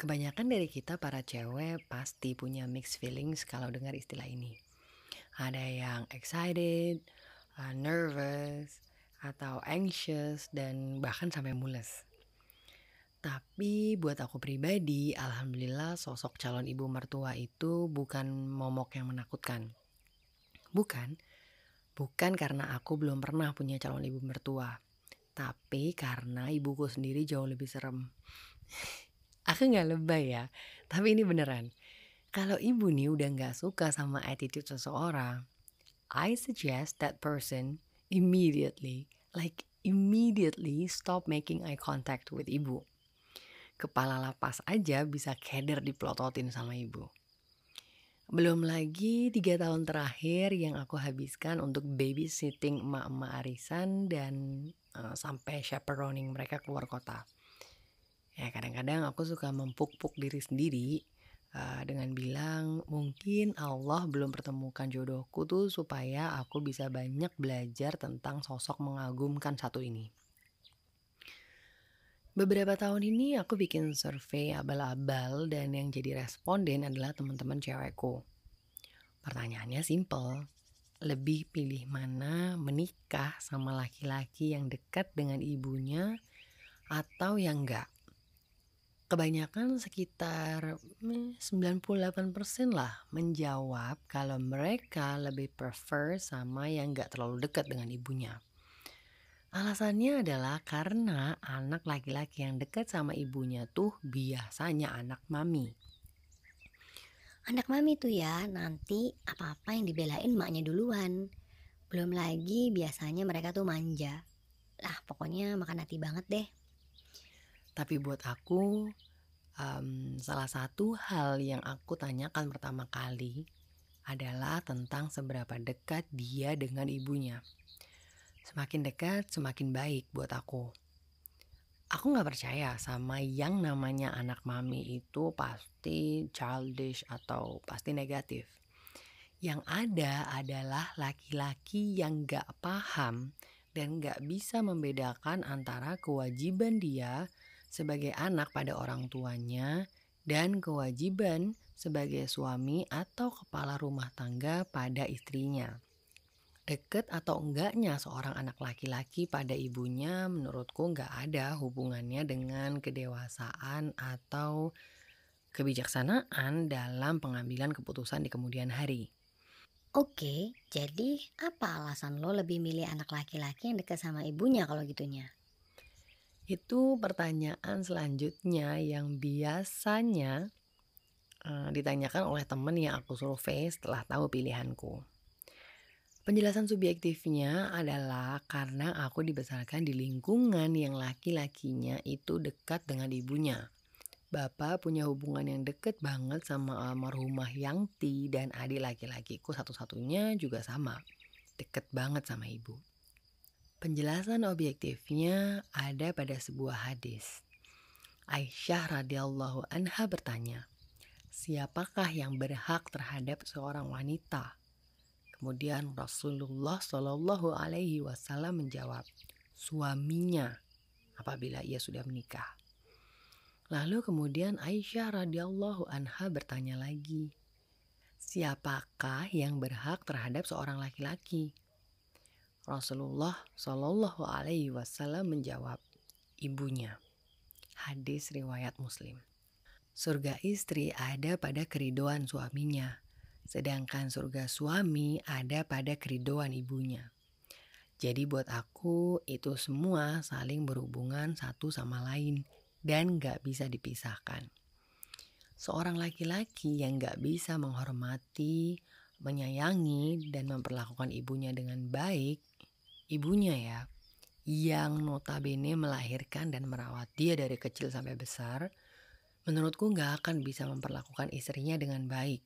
[0.00, 4.56] Kebanyakan dari kita para cewek pasti punya mixed feelings kalau dengar istilah ini.
[5.36, 7.04] Ada yang excited,
[7.60, 8.80] uh, nervous,
[9.20, 12.08] atau anxious, dan bahkan sampai mules.
[13.20, 19.68] Tapi buat aku pribadi, alhamdulillah sosok calon ibu mertua itu bukan momok yang menakutkan.
[20.72, 21.20] Bukan,
[21.92, 24.80] bukan karena aku belum pernah punya calon ibu mertua.
[25.36, 28.08] Tapi karena ibuku sendiri jauh lebih serem.
[29.50, 30.46] Aku nggak lebay ya,
[30.86, 31.74] tapi ini beneran.
[32.30, 35.42] Kalau ibu nih udah nggak suka sama attitude seseorang,
[36.14, 37.82] I suggest that person
[38.14, 42.86] immediately, like immediately stop making eye contact with ibu.
[43.74, 47.10] Kepala lapas aja bisa keder dipelototin sama ibu.
[48.30, 54.62] Belum lagi tiga tahun terakhir yang aku habiskan untuk babysitting emak-emak arisan dan
[54.94, 57.26] uh, sampai chaperoning mereka keluar kota
[58.40, 61.04] ya kadang-kadang aku suka mempuk-puk diri sendiri
[61.52, 68.40] uh, dengan bilang mungkin Allah belum pertemukan jodohku tuh supaya aku bisa banyak belajar tentang
[68.40, 70.08] sosok mengagumkan satu ini.
[72.32, 78.24] Beberapa tahun ini aku bikin survei abal-abal dan yang jadi responden adalah teman-teman cewekku.
[79.20, 80.48] Pertanyaannya simple,
[81.04, 86.16] lebih pilih mana menikah sama laki-laki yang dekat dengan ibunya
[86.88, 87.90] atau yang enggak?
[89.10, 91.42] Kebanyakan sekitar 98%
[92.70, 98.38] lah menjawab kalau mereka lebih prefer sama yang gak terlalu dekat dengan ibunya.
[99.50, 105.74] Alasannya adalah karena anak laki-laki yang dekat sama ibunya tuh biasanya anak mami.
[107.50, 111.26] Anak mami tuh ya nanti apa-apa yang dibelain maknya duluan.
[111.90, 114.22] Belum lagi biasanya mereka tuh manja.
[114.78, 116.46] Lah pokoknya makan hati banget deh.
[117.80, 118.90] Tapi buat aku,
[119.60, 123.44] um, salah satu hal yang aku tanyakan pertama kali
[124.08, 127.44] adalah tentang seberapa dekat dia dengan ibunya.
[128.48, 130.72] Semakin dekat, semakin baik buat aku.
[131.90, 138.46] Aku gak percaya sama yang namanya anak mami itu pasti childish atau pasti negatif.
[139.42, 143.34] Yang ada adalah laki-laki yang gak paham
[143.74, 147.26] dan gak bisa membedakan antara kewajiban dia
[147.70, 149.86] sebagai anak pada orang tuanya
[150.26, 155.80] dan kewajiban sebagai suami atau kepala rumah tangga pada istrinya.
[156.68, 164.76] Deket atau enggaknya seorang anak laki-laki pada ibunya menurutku enggak ada hubungannya dengan kedewasaan atau
[165.50, 169.10] kebijaksanaan dalam pengambilan keputusan di kemudian hari.
[169.90, 175.26] Oke, jadi apa alasan lo lebih milih anak laki-laki yang dekat sama ibunya kalau gitunya?
[176.50, 180.50] Itu pertanyaan selanjutnya yang biasanya
[181.46, 184.98] uh, ditanyakan oleh teman yang aku survei setelah tahu pilihanku.
[186.26, 193.70] Penjelasan subjektifnya adalah karena aku dibesarkan di lingkungan yang laki-lakinya itu dekat dengan ibunya.
[194.34, 200.98] Bapak punya hubungan yang deket banget sama almarhumah Yangti dan adik laki-lakiku satu-satunya juga sama.
[201.54, 202.74] Deket banget sama ibu.
[203.80, 207.40] Penjelasan objektifnya ada pada sebuah hadis.
[208.28, 210.68] Aisyah radhiyallahu anha bertanya,
[211.32, 214.60] siapakah yang berhak terhadap seorang wanita?
[215.32, 219.08] Kemudian Rasulullah Shallallahu Alaihi Wasallam menjawab,
[219.56, 220.60] suaminya
[221.16, 222.52] apabila ia sudah menikah.
[223.72, 227.32] Lalu kemudian Aisyah radhiyallahu anha bertanya lagi,
[228.20, 231.56] siapakah yang berhak terhadap seorang laki-laki?
[232.70, 235.82] Rasulullah Shallallahu Alaihi Wasallam menjawab,
[236.38, 237.02] ibunya.
[237.74, 239.18] Hadis riwayat Muslim.
[239.90, 243.02] Surga istri ada pada keridoan suaminya,
[243.42, 247.10] sedangkan surga suami ada pada keridoan ibunya.
[247.98, 252.46] Jadi buat aku itu semua saling berhubungan satu sama lain
[252.86, 254.46] dan gak bisa dipisahkan.
[255.58, 258.80] Seorang laki-laki yang gak bisa menghormati,
[259.20, 262.40] menyayangi, dan memperlakukan ibunya dengan baik,
[263.10, 263.80] ibunya ya,
[264.46, 268.70] yang notabene melahirkan dan merawat dia dari kecil sampai besar,
[269.44, 272.40] menurutku gak akan bisa memperlakukan istrinya dengan baik.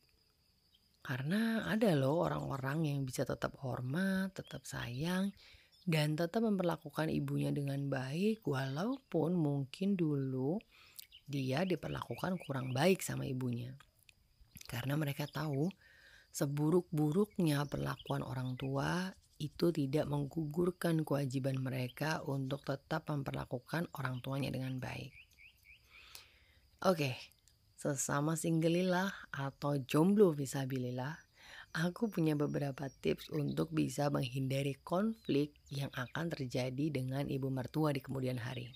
[1.04, 5.36] Karena ada loh orang-orang yang bisa tetap hormat, tetap sayang,
[5.84, 10.56] dan tetap memperlakukan ibunya dengan baik walaupun mungkin dulu
[11.28, 13.76] dia diperlakukan kurang baik sama ibunya.
[14.64, 15.68] Karena mereka tahu
[16.32, 19.12] seburuk-buruknya perlakuan orang tua
[19.44, 25.12] itu tidak menggugurkan kewajiban mereka untuk tetap memperlakukan orang tuanya dengan baik.
[26.84, 27.16] Oke,
[27.76, 31.16] sesama singgelilah atau jomblo visabilillah,
[31.76, 38.00] aku punya beberapa tips untuk bisa menghindari konflik yang akan terjadi dengan ibu mertua di
[38.00, 38.72] kemudian hari.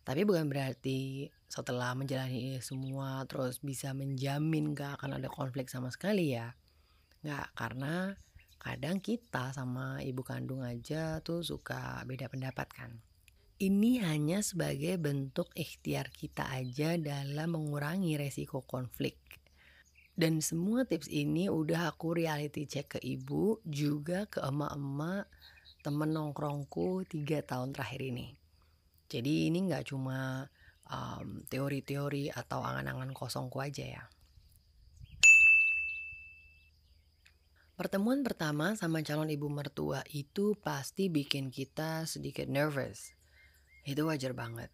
[0.00, 5.92] Tapi bukan berarti setelah menjalani ini semua terus bisa menjamin gak akan ada konflik sama
[5.92, 6.56] sekali ya.
[7.20, 8.16] Nggak, karena
[8.60, 12.92] kadang kita sama ibu kandung aja tuh suka beda pendapat kan.
[13.60, 19.16] Ini hanya sebagai bentuk ikhtiar kita aja dalam mengurangi resiko konflik.
[20.16, 25.28] Dan semua tips ini udah aku reality check ke ibu, juga ke emak-emak
[25.80, 28.36] temen nongkrongku tiga tahun terakhir ini.
[29.08, 30.44] Jadi ini nggak cuma
[30.92, 34.04] um, teori-teori atau angan-angan kosongku aja ya.
[37.80, 43.16] Pertemuan pertama sama calon ibu mertua itu pasti bikin kita sedikit nervous.
[43.88, 44.68] Itu wajar banget.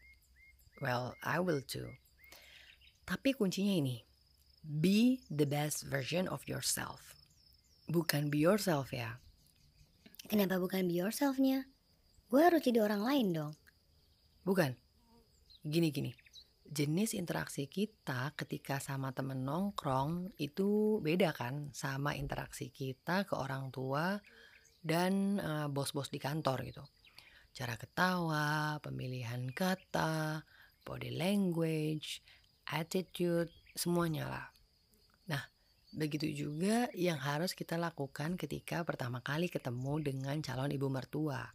[0.83, 1.87] Well, I will too.
[3.07, 4.03] Tapi kuncinya ini,
[4.67, 7.15] be the best version of yourself.
[7.87, 9.23] Bukan be yourself ya.
[10.27, 11.71] Kenapa bukan be yourself-nya?
[12.27, 13.55] Gue harus jadi orang lain dong.
[14.43, 14.75] Bukan.
[15.63, 16.11] Gini-gini.
[16.67, 23.71] Jenis interaksi kita ketika sama temen nongkrong itu beda kan sama interaksi kita ke orang
[23.71, 24.19] tua
[24.83, 26.85] dan uh, bos-bos di kantor gitu.
[27.55, 30.45] Cara ketawa, pemilihan kata,
[30.83, 32.21] body language,
[32.69, 34.47] attitude, semuanya lah.
[35.31, 35.43] Nah,
[35.95, 41.47] begitu juga yang harus kita lakukan ketika pertama kali ketemu dengan calon ibu mertua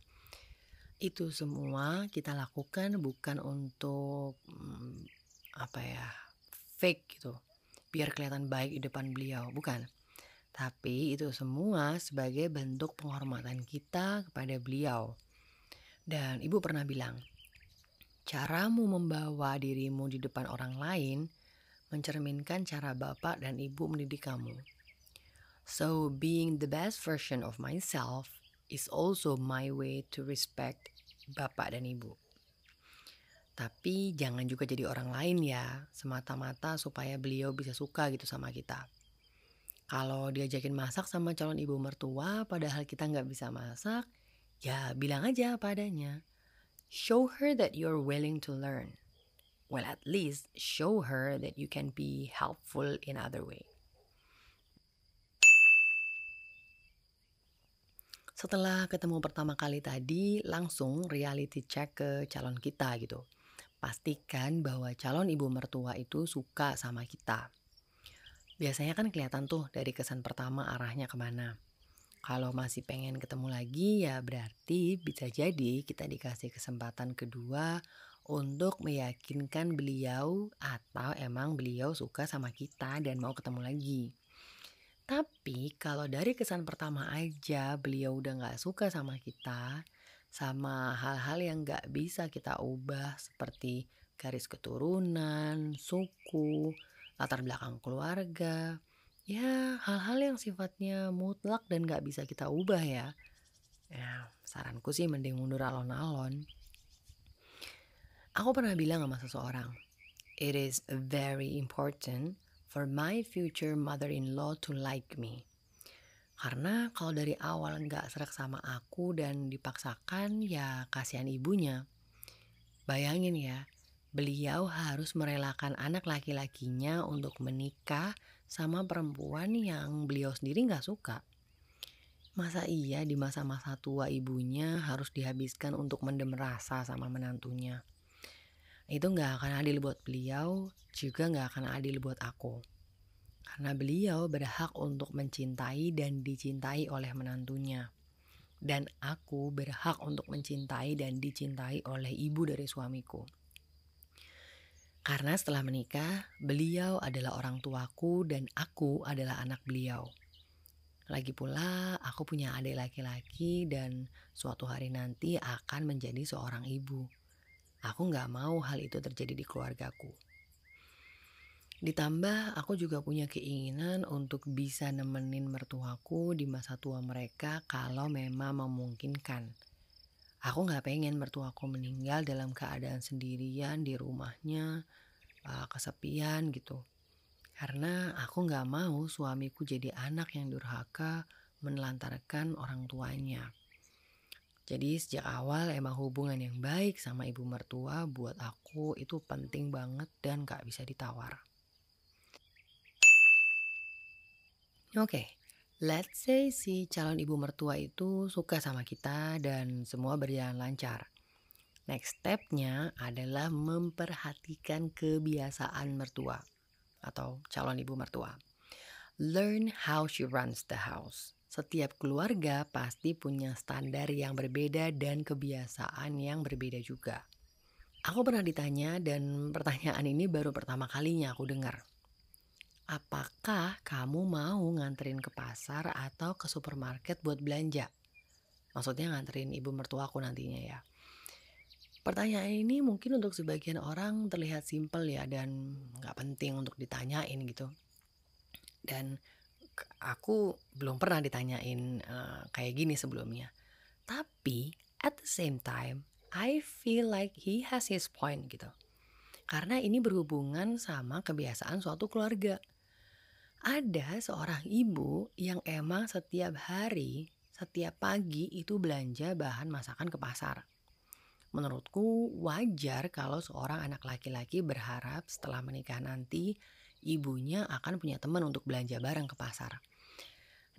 [1.02, 5.02] itu semua kita lakukan bukan untuk hmm,
[5.58, 6.08] apa ya
[6.78, 7.34] fake gitu
[7.90, 9.90] biar kelihatan baik di depan beliau bukan.
[10.52, 15.18] Tapi itu semua sebagai bentuk penghormatan kita kepada beliau.
[16.06, 17.18] Dan ibu pernah bilang
[18.24, 21.20] caramu membawa dirimu di depan orang lain
[21.92, 24.54] mencerminkan cara bapak dan ibu mendidik kamu.
[25.66, 28.41] So being the best version of myself
[28.72, 30.90] is also my way to respect
[31.36, 32.16] bapak dan ibu.
[33.52, 38.88] Tapi jangan juga jadi orang lain ya, semata-mata supaya beliau bisa suka gitu sama kita.
[39.92, 44.08] Kalau diajakin masak sama calon ibu mertua padahal kita nggak bisa masak,
[44.64, 46.24] ya bilang aja padanya.
[46.88, 48.96] Show her that you're willing to learn.
[49.72, 53.71] Well, at least show her that you can be helpful in other way.
[58.42, 63.30] Setelah ketemu pertama kali tadi, langsung reality check ke calon kita gitu.
[63.78, 67.54] Pastikan bahwa calon ibu mertua itu suka sama kita.
[68.58, 71.54] Biasanya kan kelihatan tuh dari kesan pertama arahnya ke mana.
[72.26, 77.78] Kalau masih pengen ketemu lagi ya berarti bisa jadi kita dikasih kesempatan kedua
[78.26, 84.04] untuk meyakinkan beliau atau emang beliau suka sama kita dan mau ketemu lagi.
[85.12, 89.84] Tapi kalau dari kesan pertama aja beliau udah gak suka sama kita,
[90.32, 96.72] sama hal-hal yang gak bisa kita ubah seperti garis keturunan, suku,
[97.20, 98.80] latar belakang keluarga,
[99.28, 103.12] ya hal-hal yang sifatnya mutlak dan gak bisa kita ubah ya.
[103.92, 106.48] Ya, saranku sih mending mundur alon-alon.
[108.32, 109.76] Aku pernah bilang sama seseorang,
[110.40, 112.40] it is very important
[112.72, 115.44] for my future mother-in-law to like me.
[116.40, 121.84] Karena kalau dari awal nggak serak sama aku dan dipaksakan ya kasihan ibunya.
[122.88, 123.68] Bayangin ya,
[124.16, 128.16] beliau harus merelakan anak laki-lakinya untuk menikah
[128.48, 131.22] sama perempuan yang beliau sendiri nggak suka.
[132.40, 137.84] Masa iya di masa-masa tua ibunya harus dihabiskan untuk mendem rasa sama menantunya?
[138.92, 142.60] Itu nggak akan adil buat beliau, juga nggak akan adil buat aku.
[143.48, 147.88] Karena beliau berhak untuk mencintai dan dicintai oleh menantunya.
[148.60, 153.24] Dan aku berhak untuk mencintai dan dicintai oleh ibu dari suamiku.
[155.02, 160.04] Karena setelah menikah, beliau adalah orang tuaku dan aku adalah anak beliau.
[161.08, 167.21] Lagi pula, aku punya adik laki-laki dan suatu hari nanti akan menjadi seorang ibu.
[167.82, 170.14] Aku nggak mau hal itu terjadi di keluargaku.
[171.82, 178.62] Ditambah aku juga punya keinginan untuk bisa nemenin mertuaku di masa tua mereka kalau memang
[178.62, 179.50] memungkinkan.
[180.46, 184.86] Aku nggak pengen mertuaku meninggal dalam keadaan sendirian di rumahnya,
[185.50, 186.86] uh, kesepian gitu.
[187.58, 191.26] Karena aku nggak mau suamiku jadi anak yang durhaka
[191.66, 193.54] menelantarkan orang tuanya.
[194.72, 200.08] Jadi sejak awal emang hubungan yang baik sama ibu mertua buat aku itu penting banget
[200.24, 201.44] dan gak bisa ditawar.
[204.96, 205.26] Oke, okay.
[205.84, 211.12] let's say si calon ibu mertua itu suka sama kita dan semua berjalan lancar.
[211.92, 216.40] Next stepnya adalah memperhatikan kebiasaan mertua
[217.04, 218.40] atau calon ibu mertua.
[219.20, 221.36] Learn how she runs the house.
[221.52, 227.28] Setiap keluarga pasti punya standar yang berbeda dan kebiasaan yang berbeda juga.
[228.08, 231.84] Aku pernah ditanya dan pertanyaan ini baru pertama kalinya aku dengar.
[232.88, 237.92] Apakah kamu mau nganterin ke pasar atau ke supermarket buat belanja?
[238.72, 240.80] Maksudnya nganterin ibu mertuaku nantinya ya.
[242.00, 247.68] Pertanyaan ini mungkin untuk sebagian orang terlihat simpel ya dan nggak penting untuk ditanyain gitu.
[248.88, 249.20] Dan
[250.02, 253.50] aku belum pernah ditanyain eh, kayak gini sebelumnya.
[254.06, 254.72] Tapi
[255.02, 258.72] at the same time, I feel like he has his point gitu.
[259.52, 262.56] Karena ini berhubungan sama kebiasaan suatu keluarga.
[263.62, 270.66] Ada seorang ibu yang emang setiap hari, setiap pagi itu belanja bahan masakan ke pasar.
[271.52, 276.56] Menurutku wajar kalau seorang anak laki-laki berharap setelah menikah nanti
[277.04, 279.84] ibunya akan punya teman untuk belanja bareng ke pasar.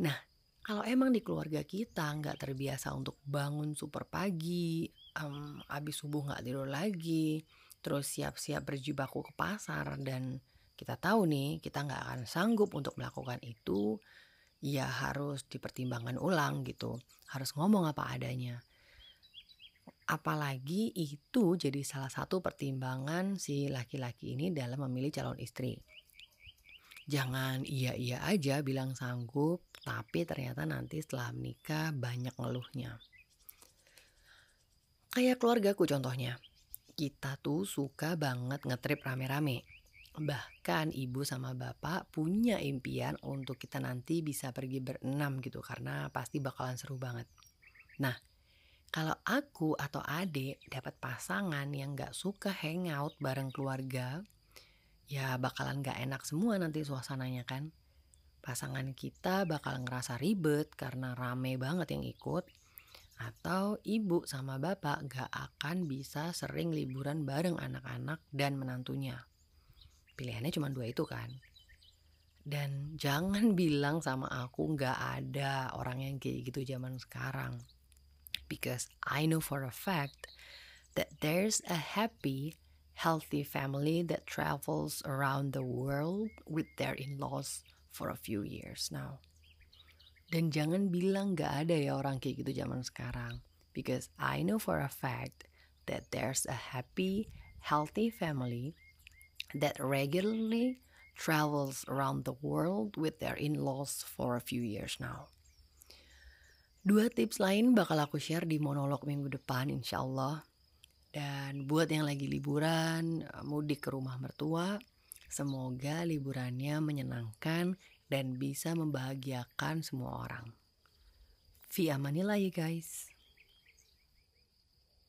[0.01, 0.17] Nah,
[0.65, 4.89] kalau emang di keluarga kita nggak terbiasa untuk bangun super pagi,
[5.19, 7.43] em, abis subuh nggak tidur lagi,
[7.85, 10.39] terus siap-siap berjibaku ke pasar dan
[10.79, 13.99] kita tahu nih kita nggak akan sanggup untuk melakukan itu,
[14.63, 16.97] ya harus dipertimbangkan ulang gitu,
[17.29, 18.63] harus ngomong apa adanya.
[20.09, 25.79] Apalagi itu jadi salah satu pertimbangan si laki-laki ini dalam memilih calon istri.
[27.03, 32.99] Jangan iya-iya aja bilang sanggup, tapi ternyata nanti setelah menikah banyak ngeluhnya.
[35.13, 36.39] Kayak keluargaku contohnya.
[36.93, 39.67] Kita tuh suka banget ngetrip rame-rame.
[40.13, 46.41] Bahkan ibu sama bapak punya impian untuk kita nanti bisa pergi berenam gitu karena pasti
[46.41, 47.29] bakalan seru banget.
[48.01, 48.17] Nah,
[48.93, 54.21] kalau aku atau adik dapat pasangan yang gak suka hangout bareng keluarga,
[55.09, 57.73] ya bakalan gak enak semua nanti suasananya kan.
[58.45, 62.45] Pasangan kita bakal ngerasa ribet karena rame banget yang ikut.
[63.17, 69.25] Atau ibu sama bapak gak akan bisa sering liburan bareng anak-anak dan menantunya.
[70.21, 71.33] Pilihannya cuma dua itu kan.
[72.45, 77.57] Dan jangan bilang sama aku gak ada orang yang kayak gitu zaman sekarang.
[78.53, 80.29] Because I know for a fact
[80.93, 82.61] that there's a happy,
[83.01, 89.25] healthy family that travels around the world with their in-laws for a few years now.
[90.29, 93.41] Dan jangan bilang gak ada ya orang kayak gitu zaman sekarang.
[93.73, 95.49] Because I know for a fact
[95.89, 97.33] that there's a happy,
[97.65, 98.77] healthy family
[99.57, 100.85] that regularly
[101.17, 105.33] travels around the world with their in-laws for a few years now.
[106.83, 110.43] Dua tips lain bakal aku share di monolog minggu depan insya Allah.
[111.15, 114.83] Dan buat yang lagi liburan, eh, mudik ke rumah mertua,
[115.31, 117.79] semoga liburannya menyenangkan
[118.11, 120.51] dan bisa membahagiakan semua orang.
[121.71, 123.12] Fi amanillah ya guys.